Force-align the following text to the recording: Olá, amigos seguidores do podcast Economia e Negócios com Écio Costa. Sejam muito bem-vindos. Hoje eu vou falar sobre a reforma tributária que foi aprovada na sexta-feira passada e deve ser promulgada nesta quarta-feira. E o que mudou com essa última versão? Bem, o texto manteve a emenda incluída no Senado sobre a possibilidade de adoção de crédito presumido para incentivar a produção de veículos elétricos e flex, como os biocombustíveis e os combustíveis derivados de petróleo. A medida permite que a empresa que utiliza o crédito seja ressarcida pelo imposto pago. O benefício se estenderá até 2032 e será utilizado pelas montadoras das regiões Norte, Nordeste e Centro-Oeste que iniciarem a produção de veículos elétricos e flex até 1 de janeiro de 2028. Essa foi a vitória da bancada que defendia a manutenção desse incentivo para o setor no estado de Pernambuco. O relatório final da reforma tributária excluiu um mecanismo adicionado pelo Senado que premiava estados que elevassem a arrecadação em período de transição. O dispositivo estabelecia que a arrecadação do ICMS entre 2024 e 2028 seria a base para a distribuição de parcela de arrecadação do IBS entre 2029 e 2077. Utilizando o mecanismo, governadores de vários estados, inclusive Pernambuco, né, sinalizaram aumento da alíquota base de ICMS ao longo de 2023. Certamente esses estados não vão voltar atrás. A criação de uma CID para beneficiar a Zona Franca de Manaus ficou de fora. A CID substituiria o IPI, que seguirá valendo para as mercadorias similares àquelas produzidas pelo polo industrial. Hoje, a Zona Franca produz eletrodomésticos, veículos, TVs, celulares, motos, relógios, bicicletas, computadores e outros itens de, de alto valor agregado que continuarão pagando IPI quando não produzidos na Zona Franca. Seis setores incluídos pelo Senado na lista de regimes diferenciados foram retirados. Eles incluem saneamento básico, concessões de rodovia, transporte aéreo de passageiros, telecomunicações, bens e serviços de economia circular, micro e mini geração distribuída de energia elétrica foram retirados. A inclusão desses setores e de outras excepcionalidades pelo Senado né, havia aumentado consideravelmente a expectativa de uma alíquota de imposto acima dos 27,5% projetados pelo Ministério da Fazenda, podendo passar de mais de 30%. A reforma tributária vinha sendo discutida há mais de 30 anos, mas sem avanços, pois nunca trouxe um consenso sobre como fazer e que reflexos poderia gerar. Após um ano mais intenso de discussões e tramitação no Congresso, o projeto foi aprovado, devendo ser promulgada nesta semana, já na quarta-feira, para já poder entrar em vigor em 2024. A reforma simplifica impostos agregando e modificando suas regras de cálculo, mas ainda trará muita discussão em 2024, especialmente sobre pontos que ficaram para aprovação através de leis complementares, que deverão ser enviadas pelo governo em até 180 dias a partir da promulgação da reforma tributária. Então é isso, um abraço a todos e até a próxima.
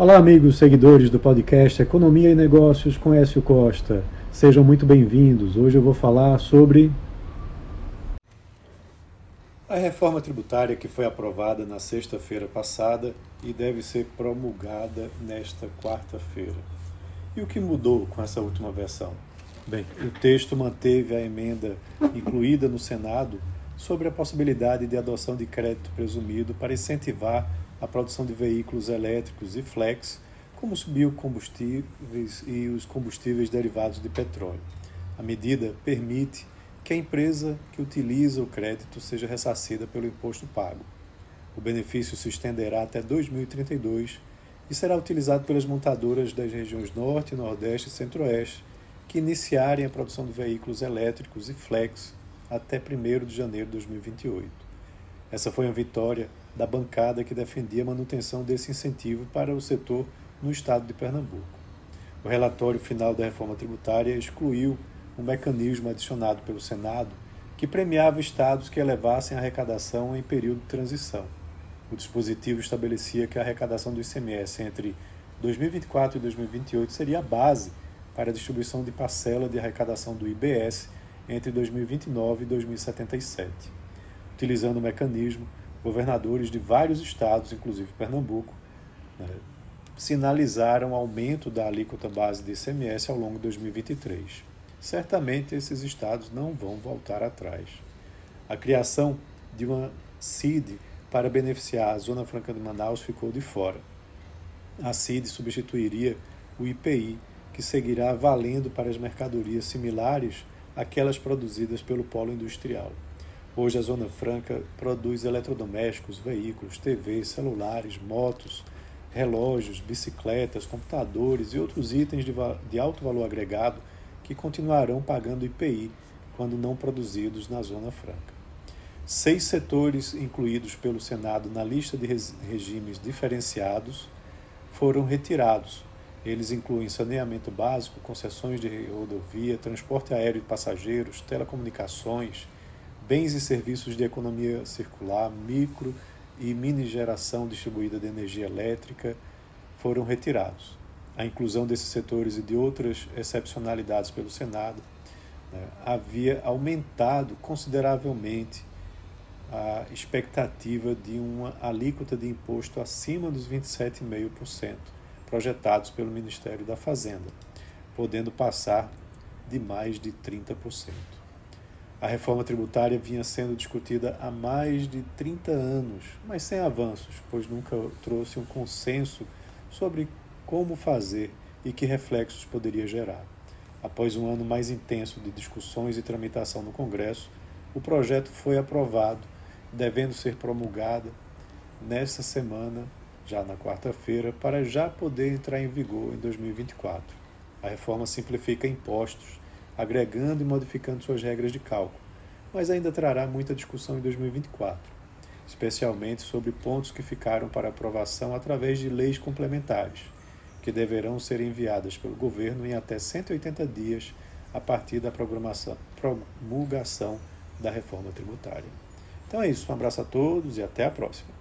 Olá, 0.00 0.16
amigos 0.16 0.56
seguidores 0.56 1.10
do 1.10 1.18
podcast 1.18 1.82
Economia 1.82 2.30
e 2.30 2.34
Negócios 2.34 2.96
com 2.96 3.12
Écio 3.12 3.42
Costa. 3.42 4.02
Sejam 4.32 4.64
muito 4.64 4.86
bem-vindos. 4.86 5.58
Hoje 5.58 5.76
eu 5.76 5.82
vou 5.82 5.92
falar 5.92 6.38
sobre 6.38 6.90
a 9.68 9.76
reforma 9.76 10.18
tributária 10.22 10.74
que 10.74 10.88
foi 10.88 11.04
aprovada 11.04 11.66
na 11.66 11.78
sexta-feira 11.78 12.46
passada 12.46 13.14
e 13.44 13.52
deve 13.52 13.82
ser 13.82 14.06
promulgada 14.16 15.10
nesta 15.20 15.68
quarta-feira. 15.82 16.56
E 17.36 17.42
o 17.42 17.46
que 17.46 17.60
mudou 17.60 18.06
com 18.06 18.22
essa 18.22 18.40
última 18.40 18.72
versão? 18.72 19.12
Bem, 19.66 19.84
o 20.02 20.08
texto 20.18 20.56
manteve 20.56 21.14
a 21.14 21.20
emenda 21.20 21.76
incluída 22.14 22.68
no 22.68 22.78
Senado 22.78 23.38
sobre 23.80 24.08
a 24.08 24.10
possibilidade 24.10 24.86
de 24.86 24.94
adoção 24.94 25.34
de 25.34 25.46
crédito 25.46 25.90
presumido 25.96 26.52
para 26.52 26.74
incentivar 26.74 27.50
a 27.80 27.88
produção 27.88 28.26
de 28.26 28.34
veículos 28.34 28.90
elétricos 28.90 29.56
e 29.56 29.62
flex, 29.62 30.20
como 30.56 30.74
os 30.74 30.84
biocombustíveis 30.84 32.44
e 32.46 32.68
os 32.68 32.84
combustíveis 32.84 33.48
derivados 33.48 33.98
de 33.98 34.10
petróleo. 34.10 34.60
A 35.18 35.22
medida 35.22 35.72
permite 35.82 36.46
que 36.84 36.92
a 36.92 36.96
empresa 36.96 37.58
que 37.72 37.80
utiliza 37.80 38.42
o 38.42 38.46
crédito 38.46 39.00
seja 39.00 39.26
ressarcida 39.26 39.86
pelo 39.86 40.06
imposto 40.06 40.46
pago. 40.48 40.84
O 41.56 41.60
benefício 41.62 42.18
se 42.18 42.28
estenderá 42.28 42.82
até 42.82 43.00
2032 43.00 44.20
e 44.68 44.74
será 44.74 44.94
utilizado 44.94 45.44
pelas 45.44 45.64
montadoras 45.64 46.34
das 46.34 46.52
regiões 46.52 46.94
Norte, 46.94 47.34
Nordeste 47.34 47.88
e 47.88 47.90
Centro-Oeste 47.90 48.62
que 49.08 49.18
iniciarem 49.18 49.86
a 49.86 49.90
produção 49.90 50.26
de 50.26 50.32
veículos 50.32 50.82
elétricos 50.82 51.48
e 51.48 51.54
flex 51.54 52.19
até 52.50 52.78
1 52.78 53.24
de 53.24 53.34
janeiro 53.34 53.66
de 53.66 53.72
2028. 53.72 54.50
Essa 55.30 55.52
foi 55.52 55.68
a 55.68 55.72
vitória 55.72 56.28
da 56.56 56.66
bancada 56.66 57.22
que 57.22 57.32
defendia 57.32 57.82
a 57.82 57.86
manutenção 57.86 58.42
desse 58.42 58.72
incentivo 58.72 59.24
para 59.32 59.54
o 59.54 59.60
setor 59.60 60.04
no 60.42 60.50
estado 60.50 60.84
de 60.86 60.92
Pernambuco. 60.92 61.60
O 62.24 62.28
relatório 62.28 62.80
final 62.80 63.14
da 63.14 63.24
reforma 63.24 63.54
tributária 63.54 64.16
excluiu 64.16 64.76
um 65.16 65.22
mecanismo 65.22 65.88
adicionado 65.88 66.42
pelo 66.42 66.60
Senado 66.60 67.10
que 67.56 67.66
premiava 67.66 68.20
estados 68.20 68.68
que 68.68 68.80
elevassem 68.80 69.36
a 69.36 69.40
arrecadação 69.40 70.16
em 70.16 70.22
período 70.22 70.60
de 70.60 70.66
transição. 70.66 71.26
O 71.92 71.96
dispositivo 71.96 72.60
estabelecia 72.60 73.26
que 73.26 73.38
a 73.38 73.42
arrecadação 73.42 73.92
do 73.92 74.00
ICMS 74.00 74.62
entre 74.62 74.96
2024 75.40 76.18
e 76.18 76.20
2028 76.20 76.92
seria 76.92 77.18
a 77.18 77.22
base 77.22 77.70
para 78.14 78.30
a 78.30 78.32
distribuição 78.32 78.82
de 78.82 78.90
parcela 78.90 79.48
de 79.48 79.58
arrecadação 79.58 80.14
do 80.14 80.26
IBS 80.26 80.88
entre 81.28 81.50
2029 81.50 82.42
e 82.42 82.46
2077. 82.46 83.50
Utilizando 84.34 84.78
o 84.78 84.80
mecanismo, 84.80 85.46
governadores 85.82 86.50
de 86.50 86.58
vários 86.58 87.00
estados, 87.00 87.52
inclusive 87.52 87.88
Pernambuco, 87.98 88.54
né, 89.18 89.28
sinalizaram 89.96 90.94
aumento 90.94 91.50
da 91.50 91.66
alíquota 91.66 92.08
base 92.08 92.42
de 92.42 92.52
ICMS 92.52 93.10
ao 93.10 93.18
longo 93.18 93.34
de 93.34 93.42
2023. 93.42 94.44
Certamente 94.80 95.54
esses 95.54 95.82
estados 95.82 96.32
não 96.32 96.54
vão 96.54 96.76
voltar 96.76 97.22
atrás. 97.22 97.68
A 98.48 98.56
criação 98.56 99.18
de 99.56 99.66
uma 99.66 99.92
CID 100.18 100.78
para 101.10 101.28
beneficiar 101.28 101.94
a 101.94 101.98
Zona 101.98 102.24
Franca 102.24 102.52
de 102.52 102.60
Manaus 102.60 103.02
ficou 103.02 103.30
de 103.30 103.40
fora. 103.40 103.80
A 104.82 104.92
CID 104.94 105.28
substituiria 105.28 106.16
o 106.58 106.66
IPI, 106.66 107.18
que 107.52 107.62
seguirá 107.62 108.14
valendo 108.14 108.70
para 108.70 108.88
as 108.88 108.96
mercadorias 108.96 109.66
similares 109.66 110.46
àquelas 110.80 111.18
produzidas 111.18 111.82
pelo 111.82 112.02
polo 112.02 112.32
industrial. 112.32 112.90
Hoje, 113.54 113.78
a 113.78 113.82
Zona 113.82 114.08
Franca 114.08 114.62
produz 114.78 115.24
eletrodomésticos, 115.24 116.18
veículos, 116.18 116.78
TVs, 116.78 117.28
celulares, 117.28 117.98
motos, 117.98 118.64
relógios, 119.12 119.80
bicicletas, 119.80 120.64
computadores 120.64 121.52
e 121.52 121.58
outros 121.58 121.92
itens 121.92 122.24
de, 122.24 122.32
de 122.70 122.78
alto 122.78 123.04
valor 123.04 123.24
agregado 123.24 123.82
que 124.24 124.34
continuarão 124.34 125.02
pagando 125.02 125.44
IPI 125.44 125.90
quando 126.36 126.56
não 126.56 126.74
produzidos 126.74 127.48
na 127.48 127.60
Zona 127.60 127.90
Franca. 127.90 128.32
Seis 129.04 129.44
setores 129.44 130.14
incluídos 130.14 130.74
pelo 130.76 131.00
Senado 131.00 131.50
na 131.50 131.62
lista 131.62 131.96
de 131.96 132.06
regimes 132.06 132.98
diferenciados 132.98 134.08
foram 134.72 135.04
retirados. 135.04 135.84
Eles 136.24 136.50
incluem 136.50 136.88
saneamento 136.88 137.50
básico, 137.50 137.98
concessões 138.00 138.60
de 138.60 138.86
rodovia, 138.86 139.56
transporte 139.56 140.12
aéreo 140.12 140.42
de 140.42 140.46
passageiros, 140.46 141.22
telecomunicações, 141.22 142.46
bens 143.08 143.32
e 143.32 143.40
serviços 143.40 143.96
de 143.96 144.04
economia 144.04 144.66
circular, 144.66 145.30
micro 145.30 145.94
e 146.38 146.52
mini 146.52 146.86
geração 146.86 147.48
distribuída 147.48 147.98
de 147.98 148.06
energia 148.06 148.44
elétrica 148.44 149.16
foram 149.78 150.04
retirados. 150.04 150.78
A 151.16 151.24
inclusão 151.24 151.66
desses 151.66 151.88
setores 151.88 152.36
e 152.36 152.42
de 152.42 152.54
outras 152.54 153.08
excepcionalidades 153.16 154.10
pelo 154.10 154.28
Senado 154.28 154.82
né, 155.50 155.68
havia 155.86 156.42
aumentado 156.44 157.34
consideravelmente 157.36 158.62
a 159.50 159.86
expectativa 159.90 160.94
de 160.94 161.18
uma 161.18 161.56
alíquota 161.62 162.14
de 162.14 162.28
imposto 162.28 162.78
acima 162.78 163.30
dos 163.30 163.48
27,5% 163.48 164.99
projetados 165.30 165.90
pelo 165.90 166.10
Ministério 166.10 166.66
da 166.66 166.76
Fazenda, 166.76 167.30
podendo 167.96 168.30
passar 168.30 168.90
de 169.48 169.58
mais 169.58 169.98
de 169.98 170.12
30%. 170.12 170.92
A 172.00 172.06
reforma 172.06 172.42
tributária 172.42 172.98
vinha 172.98 173.22
sendo 173.22 173.54
discutida 173.54 174.18
há 174.20 174.30
mais 174.30 174.88
de 174.88 175.02
30 175.16 175.52
anos, 175.52 176.04
mas 176.26 176.42
sem 176.42 176.58
avanços, 176.58 177.14
pois 177.30 177.46
nunca 177.46 177.76
trouxe 178.02 178.38
um 178.38 178.44
consenso 178.44 179.26
sobre 179.70 180.08
como 180.46 180.74
fazer 180.74 181.30
e 181.64 181.72
que 181.72 181.86
reflexos 181.86 182.44
poderia 182.44 182.86
gerar. 182.86 183.24
Após 183.82 184.16
um 184.16 184.32
ano 184.32 184.44
mais 184.44 184.70
intenso 184.70 185.20
de 185.20 185.30
discussões 185.30 185.96
e 185.96 186.02
tramitação 186.02 186.62
no 186.62 186.72
Congresso, 186.72 187.30
o 187.74 187.80
projeto 187.80 188.30
foi 188.30 188.58
aprovado, 188.58 189.20
devendo 189.72 190.12
ser 190.12 190.36
promulgada 190.36 191.10
nesta 191.80 192.22
semana, 192.22 192.86
já 193.26 193.44
na 193.44 193.56
quarta-feira, 193.56 194.32
para 194.32 194.64
já 194.64 194.88
poder 194.88 195.32
entrar 195.32 195.60
em 195.60 195.68
vigor 195.68 196.14
em 196.14 196.18
2024. 196.18 197.16
A 197.62 197.68
reforma 197.68 198.06
simplifica 198.06 198.66
impostos 198.66 199.40
agregando 199.76 200.42
e 200.42 200.46
modificando 200.46 201.02
suas 201.02 201.22
regras 201.22 201.52
de 201.52 201.58
cálculo, 201.58 202.00
mas 202.52 202.70
ainda 202.70 202.92
trará 202.92 203.26
muita 203.26 203.54
discussão 203.54 203.98
em 203.98 204.00
2024, 204.00 204.78
especialmente 205.46 206.22
sobre 206.22 206.52
pontos 206.52 206.90
que 206.90 207.02
ficaram 207.02 207.48
para 207.48 207.68
aprovação 207.68 208.34
através 208.34 208.78
de 208.78 208.88
leis 208.88 209.16
complementares, 209.16 210.00
que 210.62 210.70
deverão 210.70 211.18
ser 211.18 211.40
enviadas 211.40 211.96
pelo 211.96 212.14
governo 212.14 212.66
em 212.66 212.74
até 212.74 212.98
180 212.98 213.66
dias 213.66 214.14
a 214.52 214.60
partir 214.60 215.00
da 215.00 215.10
promulgação 215.10 217.18
da 217.58 217.70
reforma 217.70 218.10
tributária. 218.12 218.68
Então 219.26 219.40
é 219.40 219.48
isso, 219.48 219.70
um 219.70 219.74
abraço 219.74 220.00
a 220.00 220.04
todos 220.04 220.58
e 220.58 220.62
até 220.62 220.84
a 220.84 220.90
próxima. 220.90 221.39